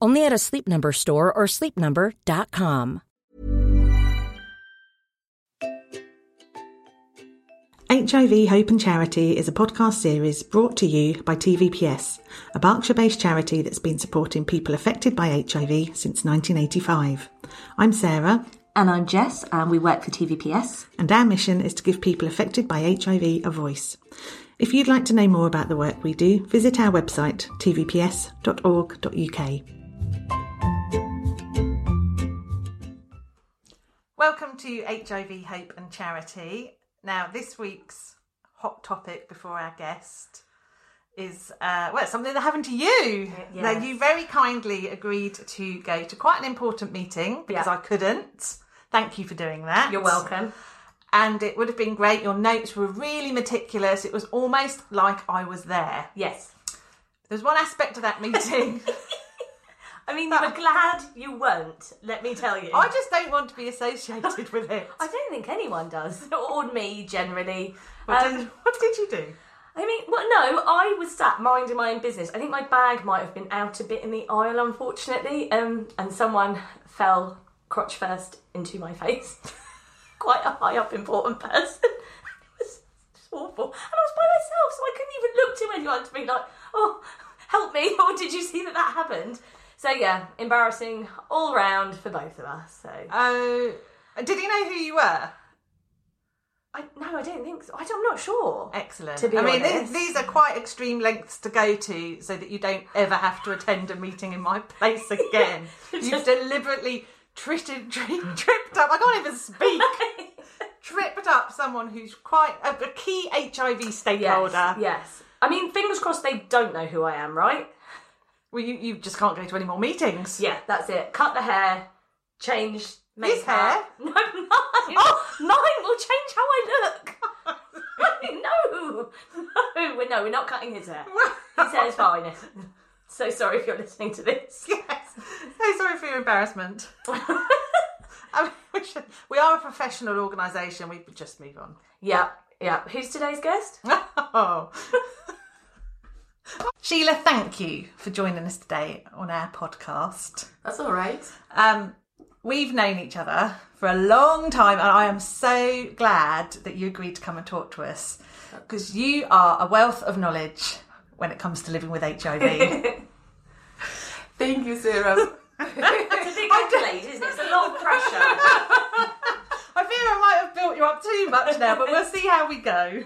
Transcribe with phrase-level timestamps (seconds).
[0.00, 3.02] Only at a Sleep Number store or sleepnumber.com.
[7.90, 12.18] HIV Hope and Charity is a podcast series brought to you by TVPS,
[12.54, 17.30] a Berkshire based charity that's been supporting people affected by HIV since 1985.
[17.78, 18.44] I'm Sarah.
[18.76, 20.84] And I'm Jess, and we work for TVPS.
[20.98, 23.96] And our mission is to give people affected by HIV a voice.
[24.58, 28.38] If you'd like to know more about the work we do, visit our website, tvps.org.uk.
[34.18, 36.72] Welcome to HIV Hope and Charity.
[37.04, 38.16] Now, this week's
[38.54, 40.42] hot topic before our guest
[41.16, 43.32] is uh, well, something that happened to you.
[43.54, 43.62] Yes.
[43.62, 47.74] Now, you very kindly agreed to go to quite an important meeting because Yeah.
[47.74, 48.56] I couldn't.
[48.90, 49.92] Thank you for doing that.
[49.92, 50.52] You're welcome.
[51.12, 52.20] And it would have been great.
[52.24, 54.04] Your notes were really meticulous.
[54.04, 56.06] It was almost like I was there.
[56.16, 56.56] Yes.
[57.28, 58.80] There's one aspect of that meeting.
[60.08, 62.70] I mean, you were glad you weren't, let me tell you.
[62.72, 64.88] I just don't want to be associated with it.
[65.00, 67.74] I don't think anyone does, or me generally.
[68.06, 69.24] What, Um, did, what did you do?
[69.76, 72.30] I mean, well, no, I was sat minding my own business.
[72.34, 75.88] I think my bag might have been out a bit in the aisle, unfortunately, um,
[75.98, 77.38] and someone fell
[77.68, 79.36] crotch first into my face.
[80.18, 81.80] Quite a high up, important person.
[81.84, 82.00] it
[82.58, 82.80] was
[83.14, 83.66] just awful.
[83.66, 86.42] And I was by myself, so I couldn't even look to anyone to be like,
[86.74, 87.02] oh,
[87.48, 89.38] help me, or did you see that that happened?
[89.80, 92.80] So, yeah, embarrassing all round for both of us.
[92.82, 93.72] So, Oh,
[94.24, 95.30] did he know who you were?
[96.74, 97.74] I, no, I don't think so.
[97.78, 98.70] I, am not sure.
[98.74, 99.18] Excellent.
[99.18, 99.92] To be I mean, honest.
[99.92, 103.40] these, these are quite extreme lengths to go to so that you don't ever have
[103.44, 105.68] to attend a meeting in my place again.
[105.92, 107.06] You've Just- deliberately
[107.36, 108.90] tripped, tripped up.
[108.90, 109.80] I can't even speak.
[110.82, 114.74] tripped up someone who's quite a, a key HIV Yes, stakeholder.
[114.80, 115.22] yes.
[115.40, 117.68] I mean, fingers crossed they don't know who I am, right?
[118.50, 120.40] Well, you, you just can't go to any more meetings.
[120.40, 121.12] Yeah, that's it.
[121.12, 121.88] Cut the hair,
[122.40, 122.86] change.
[123.22, 123.84] His hair?
[123.98, 124.96] No, mine.
[124.96, 127.16] Oh, mine will change how I look.
[128.42, 129.10] no,
[129.76, 131.04] no, we're no, we're not cutting his hair.
[131.56, 132.32] His hair's fine.
[133.10, 134.66] So sorry if you're listening to this.
[134.68, 135.14] Yes.
[135.16, 136.88] So sorry for your embarrassment.
[137.08, 140.90] I mean, we, should, we are a professional organisation.
[140.90, 141.76] We just move on.
[142.02, 142.28] Yeah,
[142.60, 142.82] yeah.
[142.88, 143.80] Who's today's guest?
[143.84, 144.70] Oh.
[146.88, 150.48] Sheila, thank you for joining us today on our podcast.
[150.64, 151.22] That's all right.
[151.54, 151.94] Um,
[152.42, 156.86] we've known each other for a long time, and I am so glad that you
[156.86, 158.20] agreed to come and talk to us
[158.52, 160.78] because you are a wealth of knowledge
[161.18, 162.40] when it comes to living with HIV.
[164.38, 165.34] Thank you, Sarah.
[165.60, 167.28] It's a big accolade, isn't it?
[167.28, 168.16] It's a lot of pressure.
[169.76, 172.48] I fear I might have built you up too much now, but we'll see how
[172.48, 173.02] we go.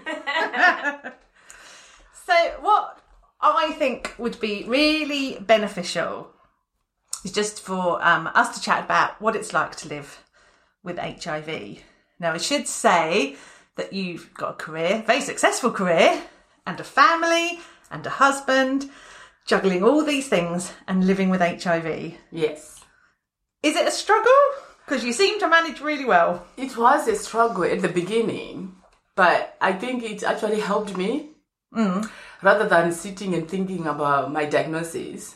[2.25, 3.02] so, what
[3.43, 6.29] I think would be really beneficial
[7.23, 10.23] is just for um, us to chat about what it's like to live
[10.83, 11.79] with HIV.
[12.19, 13.35] Now, I should say
[13.75, 16.21] that you've got a career, very successful career,
[16.65, 17.59] and a family,
[17.91, 18.89] and a husband,
[19.45, 22.15] juggling all these things and living with HIV.
[22.31, 22.79] yes.
[23.61, 24.31] Is it a struggle?
[24.85, 26.45] Because you seem to manage really well.
[26.57, 28.75] It was a struggle at the beginning
[29.15, 31.29] But I think it actually helped me.
[32.41, 35.35] Rather than sitting and thinking about my diagnosis,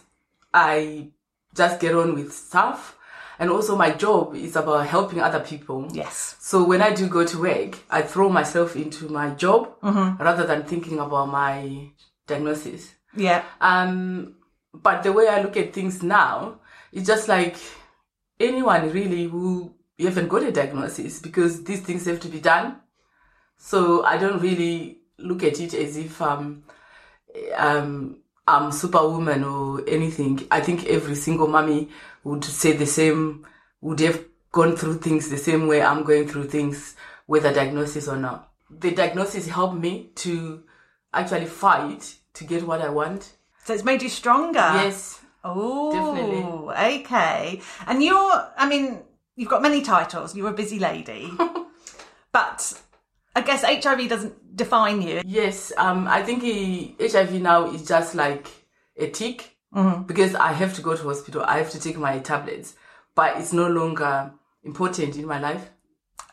[0.53, 1.09] I
[1.55, 2.97] just get on with stuff.
[3.39, 5.87] And also my job is about helping other people.
[5.93, 6.35] Yes.
[6.39, 9.75] So when I do go to work, I throw myself into my job
[10.19, 11.89] rather than thinking about my
[12.25, 12.93] diagnosis.
[13.15, 13.43] Yeah.
[13.61, 14.35] Um,
[14.73, 16.59] but the way I look at things now,
[16.91, 17.57] it's just like
[18.39, 22.77] anyone really who you haven't got a diagnosis because these things have to be done.
[23.57, 26.63] So I don't really look at it as if um,
[27.55, 28.17] um,
[28.47, 30.47] I'm superwoman or anything.
[30.51, 31.89] I think every single mommy
[32.23, 33.45] would say the same,
[33.81, 38.17] would have gone through things the same way I'm going through things, whether diagnosis or
[38.17, 38.51] not.
[38.69, 40.63] The diagnosis helped me to
[41.13, 43.33] actually fight to get what I want.
[43.65, 44.59] So it's made you stronger.
[44.59, 45.21] Yes.
[45.43, 46.99] Oh, Definitely.
[47.01, 47.61] Okay.
[47.85, 48.99] And you're, I mean,
[49.35, 50.35] you've got many titles.
[50.35, 51.31] You're a busy lady.
[52.31, 52.81] but
[53.35, 55.21] I guess HIV doesn't define you.
[55.25, 58.47] Yes, um, I think he, HIV now is just like
[58.97, 59.57] a tick
[60.07, 61.43] because I have to go to hospital.
[61.43, 62.75] I have to take my tablets,
[63.15, 64.33] but it's no longer
[64.63, 65.69] important in my life.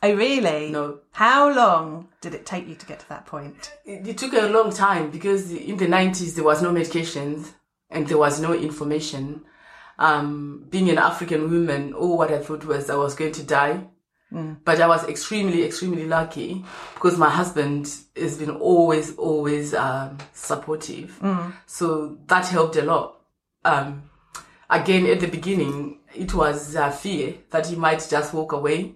[0.03, 0.71] Oh, really?
[0.71, 1.01] No.
[1.13, 3.73] How long did it take you to get to that point?
[3.85, 7.53] It, it took a long time because in the 90s there was no medications
[7.91, 9.45] and there was no information.
[9.99, 13.87] Um, being an African woman, all what I thought was I was going to die.
[14.65, 16.65] But I was extremely, extremely lucky
[16.95, 21.19] because my husband has been always, always um, supportive.
[21.67, 23.21] So that helped a lot.
[23.65, 24.11] Um,
[24.69, 28.95] again, at the beginning, it was uh, fear that he might just walk away.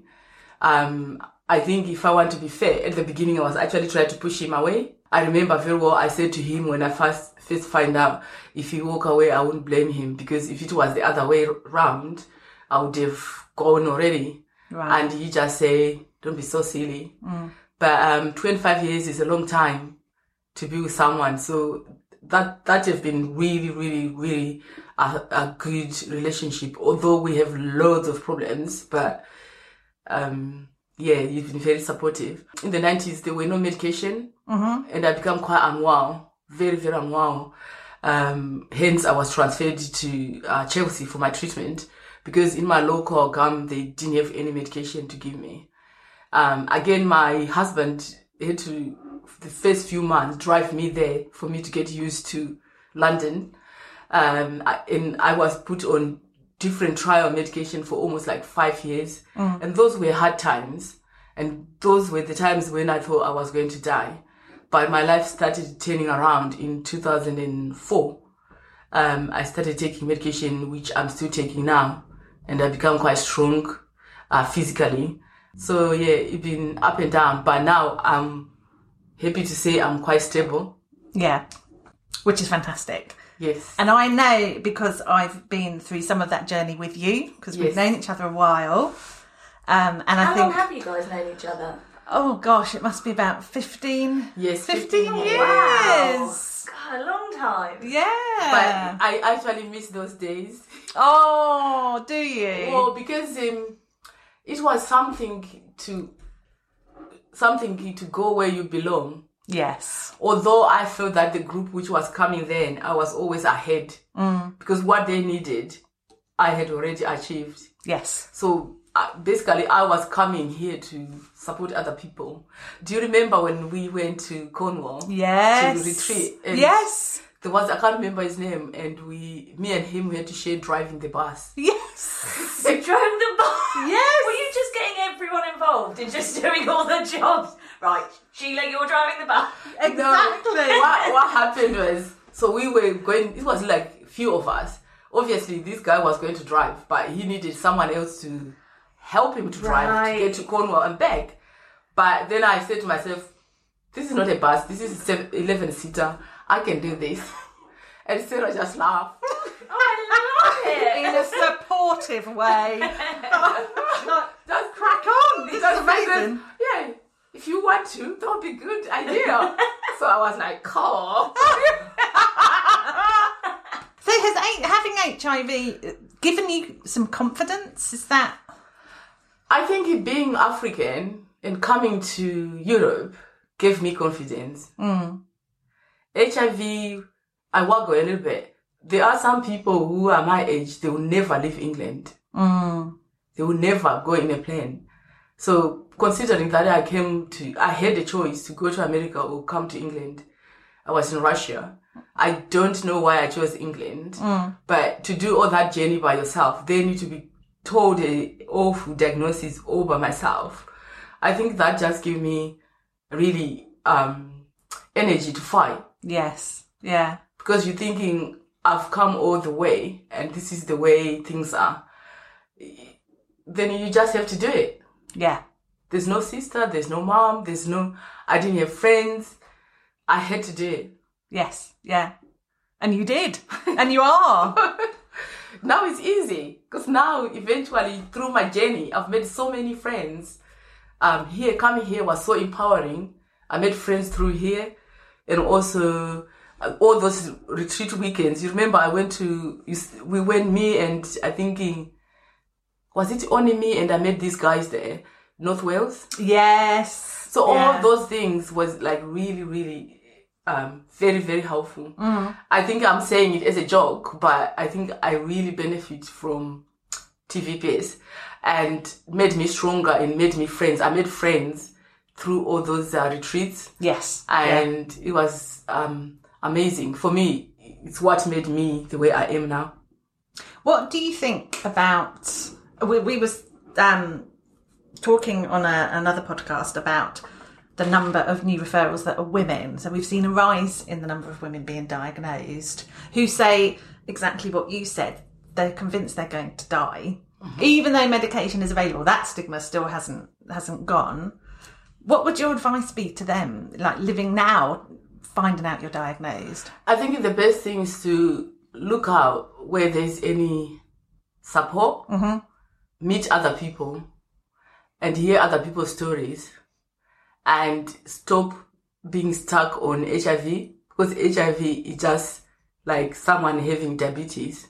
[0.61, 3.89] Um, I think if I want to be fair, at the beginning I was actually
[3.89, 4.93] trying to push him away.
[5.11, 8.23] I remember very well I said to him when I first first find out
[8.55, 11.47] if he walk away, I wouldn't blame him because if it was the other way
[11.65, 12.25] round,
[12.71, 13.25] I would have
[13.57, 14.45] gone already.
[14.71, 15.05] Right.
[15.05, 17.17] And you just say, "Don't be so silly."
[17.79, 19.99] But um, 25 years is a long time
[20.57, 21.87] to be with someone, so
[22.25, 24.63] that that have been really, really, really
[24.99, 26.77] a, a good relationship.
[26.79, 29.25] Although we have loads of problems, but
[30.09, 32.45] um, yeah, you've been very supportive.
[32.63, 34.33] In the 90s, there were no medication,
[34.93, 37.55] and I became quite unwell, very, very unwell.
[38.03, 41.87] Um, hence, I was transferred to uh, Chelsea for my treatment
[42.29, 45.71] because in my local GUM they didn't have any medication to give me.
[46.31, 48.95] Um, again, my husband had to,
[49.41, 52.59] the first few months, drive me there for me to get used to
[52.95, 53.55] London.
[54.11, 56.21] Um, and I was put on
[56.59, 59.23] different trial medication for almost like five years.
[59.63, 60.97] And those were hard times.
[61.35, 64.19] And those were the times when I thought I was going to die.
[64.71, 68.19] But my life started turning around in 2004.
[68.91, 72.05] Um, I started taking medication, which I'm still taking now.
[72.49, 73.77] And I become quite strong
[74.31, 75.21] uh, physically.
[75.57, 77.45] So yeah, it's been up and down.
[77.45, 78.51] But now I'm
[79.21, 80.79] happy to say I'm quite stable.
[81.13, 81.45] Yeah.
[82.25, 83.15] Which is fantastic.
[83.39, 83.75] Yes.
[83.79, 87.69] And I know because I've been through some of that journey with you because we've
[87.69, 87.77] Yes.
[87.77, 88.95] known each other a while.
[89.69, 91.79] Um, and I How think, long have you guys known each other?
[92.11, 95.27] oh gosh, it must be about 15, Yes, 15 15 years.
[95.27, 96.67] years.
[96.67, 97.79] God, a long time.
[97.83, 98.05] Yeah.
[98.39, 100.63] But I actually miss those days.
[100.97, 102.73] oh, do you?
[102.73, 103.77] Well, because um,
[104.45, 105.45] it was something
[105.79, 106.11] to
[107.33, 109.25] something to go where you belong.
[109.47, 110.15] yes.
[110.21, 113.95] Although I felt that the group which was coming then, I was always ahead
[114.59, 115.77] because what they needed,
[116.39, 117.61] I had already achieved.
[117.85, 118.29] Yes.
[118.33, 122.49] So uh, basically, I was coming here to support other people.
[122.83, 125.05] Do you remember when we went to Cornwall?
[125.09, 125.81] Yes.
[125.81, 126.41] To retreat.
[126.59, 127.23] Yes.
[127.41, 130.35] There was I can't remember his name, and we, me and him, we had to
[130.35, 131.53] share driving the bus.
[131.57, 132.25] Yes.
[132.69, 133.59] You drove the bus.
[133.87, 134.27] Yes.
[134.27, 137.57] Were you just getting everyone involved and just doing all the jobs?
[137.81, 139.53] Right, Sheila, you're driving the bus.
[139.81, 140.53] Exactly.
[140.53, 144.81] what, what happened was, so we were going, it was like few of us.
[145.13, 148.53] Obviously, this guy was going to drive, but he needed someone else to
[148.97, 151.39] help him to drive to get to Cornwall and back.
[151.95, 153.33] But then I said to myself,
[153.93, 156.19] this is not a bus, this is a 11 seater.
[156.49, 157.21] I can do this.
[158.11, 159.23] And Sarah just laughed.
[159.23, 162.79] Oh, I In a supportive way.
[164.49, 165.47] Just Crack on.
[165.47, 166.41] This is amazing.
[166.59, 166.93] Yeah,
[167.35, 169.55] if you want to, that would be a good idea.
[169.99, 171.35] so I was like, cool.
[174.01, 177.93] So has having HIV uh, given you some confidence?
[177.93, 178.39] Is that
[179.51, 183.15] I think it being African and coming to Europe
[183.59, 184.71] gave me confidence.
[184.79, 185.23] Mm.
[186.19, 187.05] HIV,
[187.53, 188.57] I work a little bit.
[188.83, 192.13] There are some people who are my age, they will never leave England.
[192.35, 194.87] They will never go in a plane.
[195.37, 199.45] So considering that I came to, I had a choice to go to America or
[199.45, 200.25] come to England.
[200.85, 201.79] I was in Russia.
[202.17, 204.19] I don't know why I chose England,
[204.67, 207.31] but to do all that journey by yourself, then you to be
[207.63, 210.67] told a awful diagnosis all by myself.
[211.23, 212.59] I think that just gave me
[213.11, 214.47] really um,
[214.97, 216.65] energy to fight Yes.
[216.83, 217.19] Yeah.
[217.39, 221.85] because you're thinking I've come all the way and this is the way things are.
[223.47, 224.83] Then you just have to do it.
[225.15, 225.43] Yeah.
[225.91, 229.37] There's no sister, there's no mom, there's no, I didn't have friends.
[230.07, 230.93] I had to do it.
[231.31, 231.75] Yes.
[231.83, 232.13] Yeah.
[232.81, 233.39] And you did.
[233.67, 234.79] and you are.
[235.63, 240.39] Now it's easy because now eventually through my journey, I've made so many friends.
[241.01, 243.15] Um, here, coming here was so empowering.
[243.51, 244.77] I made friends through here
[245.29, 246.27] and also
[246.61, 248.43] uh, all those retreat weekends.
[248.43, 251.93] You remember I went to, you we went, me and I thinking,
[252.95, 255.03] was it only me and I met these guys there,
[255.39, 256.07] North Wales?
[256.19, 257.05] yes.
[257.31, 257.77] So Yeah.
[257.77, 260.01] all those things was like really, really
[260.47, 261.93] um, very, very helpful.
[261.99, 262.35] Mm.
[262.51, 266.65] I think I'm saying it as a joke, but I think I really benefit from
[267.29, 267.97] TVPS
[268.43, 270.81] and made me stronger and made me friends.
[270.81, 271.73] I made friends
[272.19, 274.25] through all those uh, retreats Yes.
[274.29, 274.59] Yeah.
[274.61, 276.95] and it was um, amazing.
[276.95, 277.51] For me,
[277.85, 279.75] it's what made me the way I am now.
[280.65, 282.29] What do you think about?
[282.87, 283.45] We, we was
[283.77, 284.25] um,
[285.01, 287.21] talking on a, another podcast about
[287.77, 289.79] the number of new referrals that are women.
[289.79, 294.51] So we've seen a rise in the number of women being diagnosed who say exactly
[294.51, 295.23] what you said.
[295.55, 297.19] They're convinced they're going to die,
[297.61, 299.05] even though medication is available.
[299.05, 301.33] That stigma still hasn't hasn't gone.
[302.09, 304.87] What would your advice be to them, like living now,
[305.21, 306.71] finding out you're diagnosed?
[306.87, 310.81] I think the best thing is to look out where there's any
[311.43, 312.09] support,
[312.99, 314.03] meet other people,
[315.03, 316.51] and hear other people's stories,
[317.45, 318.55] and stop
[319.11, 322.41] being stuck on HIV because HIV is just
[322.87, 324.67] like someone having diabetes.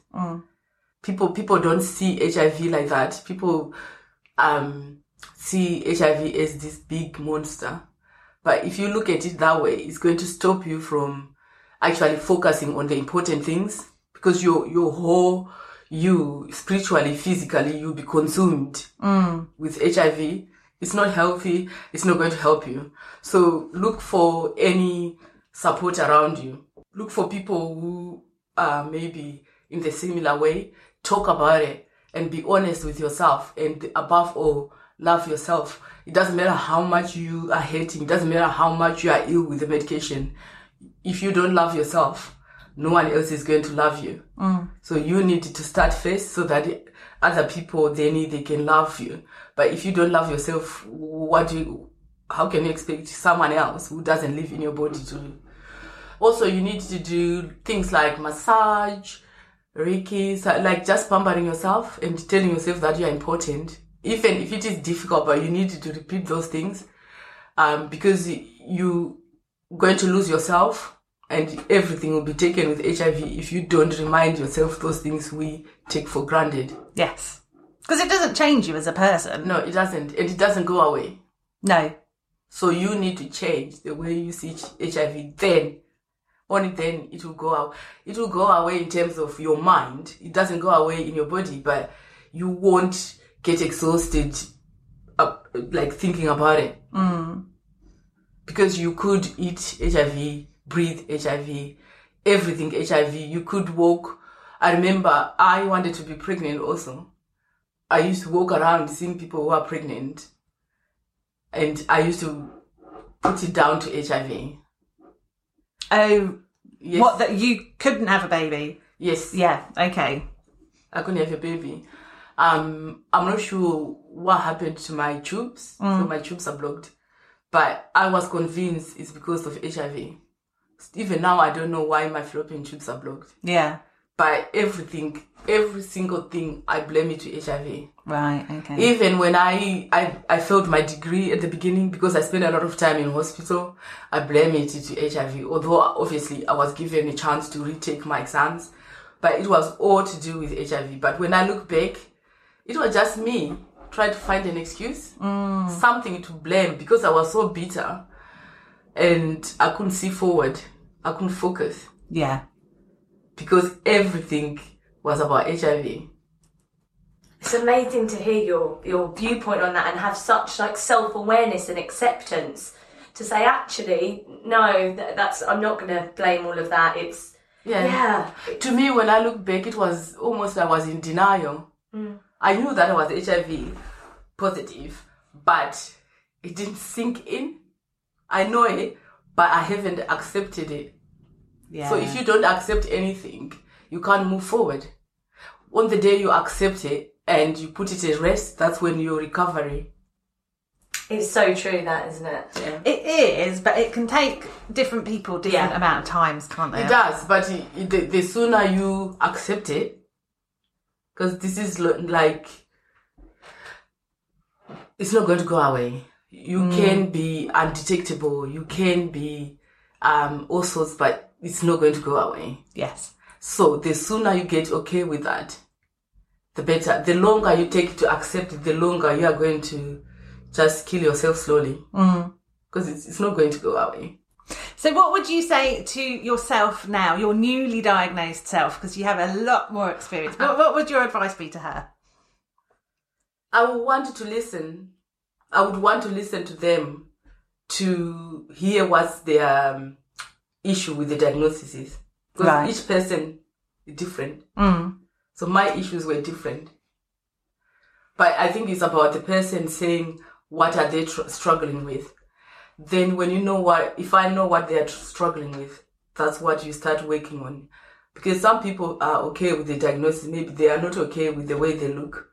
[1.02, 3.22] People people don't see HIV like that.
[3.24, 3.74] People
[4.36, 5.04] um,
[5.36, 7.82] see HIV as this big monster.
[8.42, 11.34] But if you look at it that way, it's going to stop you from
[11.80, 15.50] actually focusing on the important things because your your whole
[15.90, 19.46] you spiritually, physically, you'll be consumed mm.
[19.56, 20.44] with HIV.
[20.80, 21.68] It's not healthy.
[21.92, 22.92] It's not going to help you.
[23.22, 25.18] So look for any
[25.52, 26.66] support around you.
[26.94, 28.22] Look for people who
[28.56, 30.72] are maybe in the similar way.
[31.02, 33.54] Talk about it and be honest with yourself.
[33.56, 35.80] And above all, love yourself.
[36.06, 38.02] It doesn't matter how much you are hating.
[38.02, 40.34] It doesn't matter how much you are ill with the medication.
[41.04, 42.36] If you don't love yourself,
[42.76, 44.22] no one else is going to love you.
[44.38, 44.70] Mm.
[44.82, 46.84] So you need to start first so that
[47.20, 49.22] other people they need they can love you.
[49.56, 51.90] But if you don't love yourself, what do you,
[52.30, 55.38] how can you expect someone else who doesn't live in your body to?
[56.20, 59.18] Also, you need to do things like massage,
[59.76, 63.78] Reiki, like just pampering yourself and telling yourself that you are important.
[64.02, 66.84] Even if it is difficult, but you need to repeat those things,
[67.56, 69.20] um, because you
[69.76, 70.96] going to lose yourself
[71.30, 75.66] and everything will be taken with HIV if you don't remind yourself those things we
[75.88, 76.74] take for granted.
[76.94, 77.42] Yes,
[77.80, 79.46] because it doesn't change you as a person.
[79.46, 81.18] No, it doesn't, and it doesn't go away.
[81.62, 81.92] No.
[82.48, 85.36] So you need to change the way you see HIV.
[85.36, 85.78] Then,
[86.48, 87.74] only then it will go out.
[88.06, 90.16] It will go away in terms of your mind.
[90.20, 91.92] It doesn't go away in your body, but
[92.32, 93.16] you won't
[93.48, 94.36] get exhausted,
[95.18, 95.36] uh,
[95.72, 96.76] like thinking about it.
[98.44, 101.76] Because you could eat HIV, breathe HIV,
[102.26, 103.14] everything HIV.
[103.14, 104.18] You could walk.
[104.60, 107.12] I remember I wanted to be pregnant also.
[107.90, 110.28] I used to walk around seeing people who are pregnant
[111.52, 112.50] and I used to
[113.22, 114.58] put it down to HIV.
[115.90, 116.38] Oh,
[116.80, 117.00] Yes.
[117.00, 118.80] what that you couldn't have a baby?
[118.98, 119.34] Yes.
[119.34, 119.64] Yeah.
[119.76, 120.22] Okay.
[120.92, 121.86] I couldn't have a baby.
[122.38, 125.74] Um, I'm not sure what happened to my tubes.
[125.78, 126.92] So my tubes are blocked.
[127.50, 130.14] But I was convinced it's because of HIV.
[130.94, 133.32] Even now, I don't know why my fallopian tubes are blocked.
[133.42, 133.78] Yeah.
[134.16, 137.88] But everything, every single thing, I blame it to HIV.
[138.04, 138.46] Right.
[138.50, 138.92] Okay.
[138.92, 142.50] Even when I, I I failed my degree at the beginning because I spent a
[142.50, 143.76] lot of time in hospital,
[144.12, 145.46] I blame it to HIV.
[145.46, 148.70] Although obviously I was given a chance to retake my exams,
[149.20, 151.00] but it was all to do with HIV.
[151.00, 151.96] But when I look back,
[152.68, 153.56] it was just me
[153.90, 155.70] trying to find an excuse, mm.
[155.70, 158.04] something to blame because I was so bitter,
[158.94, 160.60] and I couldn't see forward.
[161.04, 162.42] I couldn't focus yeah.
[163.36, 164.60] because everything
[165.02, 166.02] was about HIV.
[167.40, 171.68] It's amazing to hear your your viewpoint on that and have such like self awareness
[171.68, 172.74] and acceptance
[173.14, 176.96] to say actually no that, that's I'm not going to blame all of that.
[176.96, 177.84] It's Yeah.
[177.84, 178.54] yeah.
[178.58, 181.70] To me, when I look back, it was almost I was in denial.
[181.94, 182.18] Mm.
[182.40, 183.76] I knew that I was HIV
[184.36, 185.04] positive,
[185.44, 185.94] but
[186.42, 187.56] it didn't sink in.
[188.30, 188.96] I know it,
[189.34, 190.94] but I haven't accepted it.
[191.70, 191.88] Yeah.
[191.88, 193.52] So if you don't accept anything,
[193.90, 194.86] you can't move forward.
[195.72, 199.18] On the day you accept it and you put it at rest, that's when your
[199.18, 199.92] recovery.
[201.10, 202.46] It's so true that isn't it?
[202.56, 202.80] Yeah.
[202.84, 205.76] It is, but it can take different people different Yeah.
[205.76, 206.82] amount of times, can't they?
[206.84, 209.97] It does, but it, it- the, the sooner you accept it,
[211.18, 212.46] because this is lo- like,
[214.98, 216.04] it's not going to go away.
[216.30, 219.58] You can be undetectable, you can be
[220.00, 222.58] um, all sorts, but it's not going to go away.
[222.72, 223.14] Yes.
[223.40, 225.58] So the sooner you get okay with that,
[226.54, 227.02] the better.
[227.04, 230.04] The longer you take to accept it, the longer you are going to
[230.52, 231.78] just kill yourself slowly.
[232.70, 234.20] Because it's, it's not going to go away.
[234.78, 239.18] So, what would you say to yourself now, your newly diagnosed self, because you have
[239.18, 240.38] a lot more experience?
[240.38, 241.88] What, what would your advice be to her?
[243.52, 244.90] I would want to listen.
[245.50, 247.08] I would want to listen to them
[247.70, 249.96] to hear what's their um,
[250.62, 251.98] issue with the diagnosis is.
[252.32, 252.70] Because Right.
[252.70, 253.40] each person
[253.84, 254.44] is different.
[254.56, 254.98] Mm.
[255.34, 256.70] So my issues were different.
[258.16, 260.20] But I think it's about the person saying
[260.50, 262.14] what are they tr- struggling with.
[262.78, 265.82] Then when you know what, if I know what they are struggling with,
[266.14, 267.68] that's what you start working on.
[268.14, 271.56] Because some people are okay with the diagnosis, maybe they are not okay with the
[271.56, 272.28] way they look.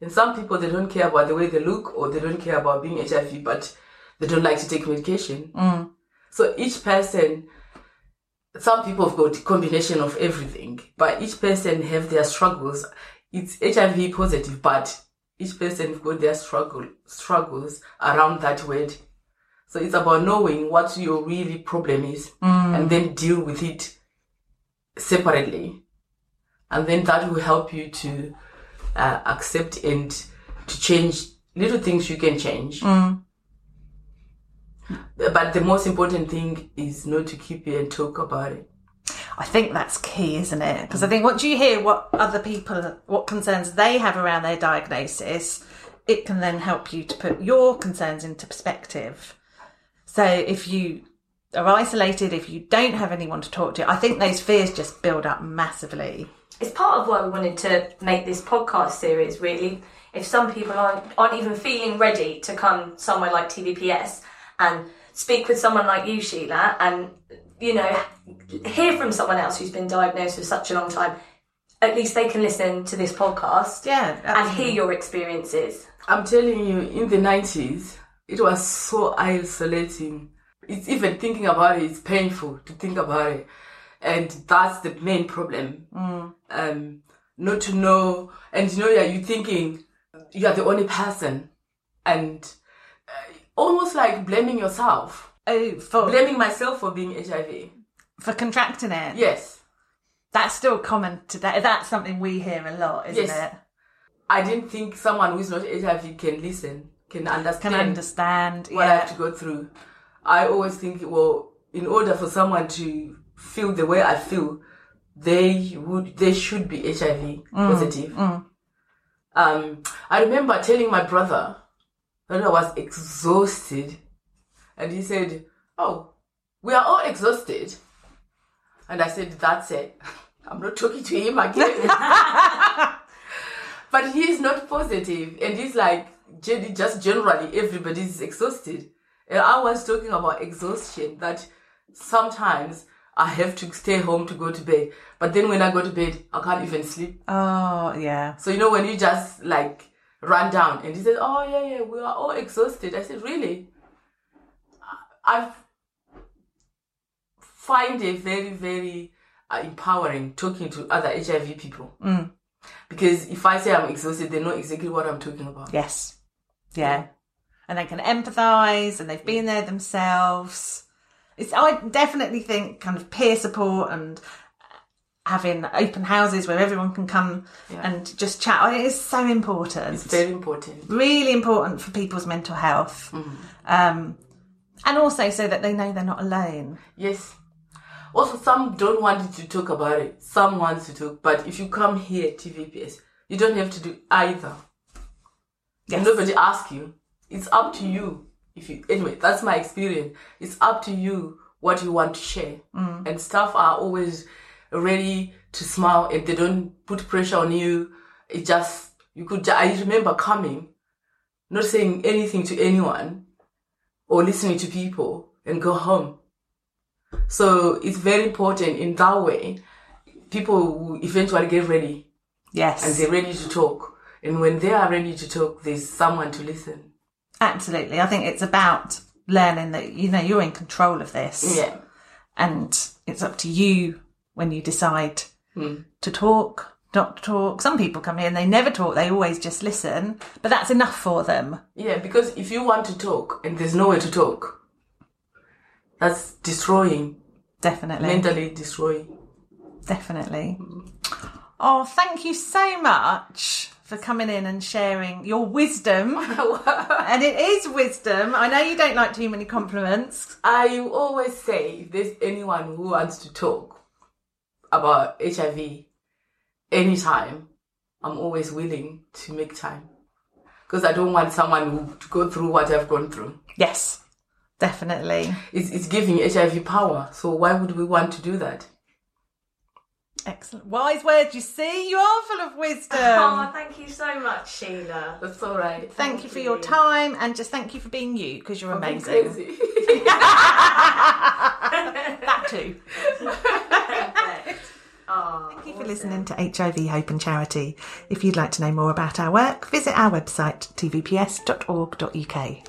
[0.00, 2.58] And some people they don't care about the way they look or they don't care
[2.58, 3.76] about being HIV, but
[4.20, 5.50] they don't like to take medication.
[5.54, 5.90] Mm.
[6.30, 7.48] So each person
[8.58, 12.84] some people have got a combination of everything, but each person have their struggles.
[13.30, 15.00] It's HIV positive, but
[15.38, 18.94] each person have got their struggle struggles around that word.
[19.68, 23.98] So it's about knowing what your really problem is and then deal with it
[24.96, 25.82] separately.
[26.70, 28.34] And then that will help you to
[28.96, 30.10] uh, accept and
[30.66, 32.82] to change little things you can change.
[35.16, 38.70] But the most important thing is not to keep it and talk about it.
[39.36, 40.82] I think that's key, isn't it?
[40.82, 44.56] Because I think once you hear what other people, what concerns they have around their
[44.56, 45.64] diagnosis,
[46.06, 49.37] it can then help you to put your concerns into perspective.
[50.18, 51.02] So if you
[51.54, 55.00] are isolated, if you don't have anyone to talk to, I think those fears just
[55.00, 56.28] build up massively.
[56.60, 59.80] It's part of why we wanted to make this podcast series, really.
[60.12, 64.22] If some people aren't, aren't even feeling ready to come somewhere like TVPS
[64.58, 67.10] and speak with someone like you, Sheila, and,
[67.60, 68.02] you know,
[68.66, 71.14] hear from someone else who's been diagnosed for such a long time,
[71.80, 75.86] at least they can listen to this podcast Yeah, and hear your experiences.
[76.08, 77.98] I'm telling you, in the 90s,
[78.28, 80.30] it was so isolating.
[80.68, 83.46] It's even thinking about it, it's painful to think about it.
[84.00, 85.86] And that's the main problem.
[86.50, 87.02] Um,
[87.36, 89.84] not to know, and you know, yeah, you're thinking
[90.32, 91.48] you are the only person,
[92.04, 92.44] and
[93.08, 97.70] uh, almost like blaming yourself, Oh, for blaming myself for being HIV.
[98.20, 99.16] for contracting it.
[99.16, 99.60] Yes,
[100.32, 101.60] That's still common today.
[101.60, 103.52] That's something we hear a lot, isn't Yes.
[103.52, 103.58] it?
[104.28, 107.74] I didn't think someone who's not HIV can listen, can understand.
[107.74, 108.68] Can understand.
[108.70, 109.70] what I have to go through.
[110.24, 114.60] I always think, well, in order for someone to feel the way I feel,
[115.16, 118.16] they would, they should be HIV positive.
[119.34, 121.56] Um, I remember telling my brother
[122.28, 123.96] that I was exhausted,
[124.76, 125.44] and he said,
[125.76, 126.14] "Oh,
[126.62, 127.74] we are all exhausted,"
[128.88, 130.00] and I said, "That's it.
[130.48, 131.86] I'm not talking to him again."
[133.92, 136.08] but he's not positive, and he's like,
[136.40, 138.90] just generally, everybody's exhausted.
[139.26, 141.46] And I was talking about exhaustion that
[141.92, 142.86] sometimes
[143.16, 145.90] I have to stay home to go to bed, but then when I go to
[145.90, 147.22] bed, I can't even sleep.
[147.28, 148.36] Oh, yeah.
[148.36, 151.82] So you know when you just like run down, and he said, "Oh yeah, yeah,
[151.82, 153.68] we are all exhausted." I said, "Really?"
[155.24, 155.52] I
[157.40, 159.12] find it very, very
[159.50, 161.94] uh, empowering talking to other HIV people
[162.88, 165.72] because if I say I'm exhausted, they know exactly what I'm talking about.
[165.72, 166.17] Yes.
[166.78, 167.06] Yeah.
[167.68, 170.84] And they can empathise and they've been there themselves.
[171.36, 174.20] It's I definitely think kind of peer support and
[175.26, 177.44] having open houses where everyone can come
[177.82, 178.62] and just chat.
[178.62, 179.94] I it's so important.
[179.94, 180.84] It's very important.
[180.88, 183.12] really important for people's mental health.
[183.66, 184.16] Um,
[184.86, 186.78] and also so that they know they're not alone.
[186.96, 187.34] Yes.
[188.14, 190.22] Also, some don't want to talk about it.
[190.22, 193.98] Some wants to talk, but if you come here, TVPS, You don't have to do
[194.10, 194.54] either.
[195.88, 195.98] Yes.
[195.98, 196.94] And nobody asks you.
[197.30, 198.26] It's up to you.
[198.54, 200.16] If you anyway, that's my experience.
[200.40, 202.56] It's up to you what you want to share.
[202.74, 203.06] Mm.
[203.08, 204.26] And staff are always
[204.70, 207.92] ready to smile and they don't put pressure on you.
[208.28, 209.48] It just you could.
[209.48, 210.68] I remember coming,
[211.50, 213.26] not saying anything to anyone,
[214.08, 216.18] or listening to people and go home.
[217.28, 219.60] So it's very important in that way.
[220.30, 222.06] People will eventually get ready
[222.52, 222.84] Yes.
[222.84, 223.97] and they're ready to talk.
[224.22, 226.92] And when they are ready to talk, there's someone to listen.
[227.40, 228.00] Absolutely.
[228.00, 231.56] I think it's about learning that, you know, you're in control of this.
[231.56, 231.76] Yeah.
[232.36, 232.76] And
[233.06, 234.00] it's up to you
[234.34, 235.22] when you decide
[235.54, 235.76] Hmm.
[236.02, 237.62] to talk, not to talk.
[237.62, 240.96] Some people come here and they never talk, they always just listen, but that's enough
[240.96, 241.60] for them.
[241.74, 244.60] Yeah, because if you want to talk and there's nowhere to talk,
[246.00, 247.16] that's destroying,
[247.60, 248.06] Definitely.
[248.06, 249.16] mentally destroying.
[249.86, 250.58] Definitely.
[251.58, 256.14] Oh, thank you so much for coming in and sharing your wisdom.
[256.18, 258.34] and it is wisdom.
[258.34, 260.36] I know you don't like too many compliments.
[260.44, 263.80] I always say if there's anyone who wants to talk
[264.70, 265.84] about HIV
[266.70, 267.48] anytime,
[268.02, 269.88] I'm always willing to make time.
[270.66, 273.40] Because I don't want someone who, to go through what I've gone through.
[273.56, 274.04] Yes,
[274.58, 275.34] definitely.
[275.50, 277.08] It's, it's giving HIV power.
[277.14, 278.66] So why would we want to do that?
[280.26, 280.66] Excellent.
[280.66, 281.88] Wise words, you see?
[281.88, 282.98] You are full of wisdom.
[283.00, 285.16] oh, thank you so much, Sheila.
[285.20, 285.90] That's all right.
[285.94, 288.78] Thank you for your time and just thank you for being you because you're I'm
[288.78, 289.56] amazing.
[292.20, 292.76] That too.
[295.10, 297.78] Oh, Thank you for listening to HIV Hope and Charity.
[298.10, 302.68] If you'd like to know more about our work, visit our website tvps.org.uk.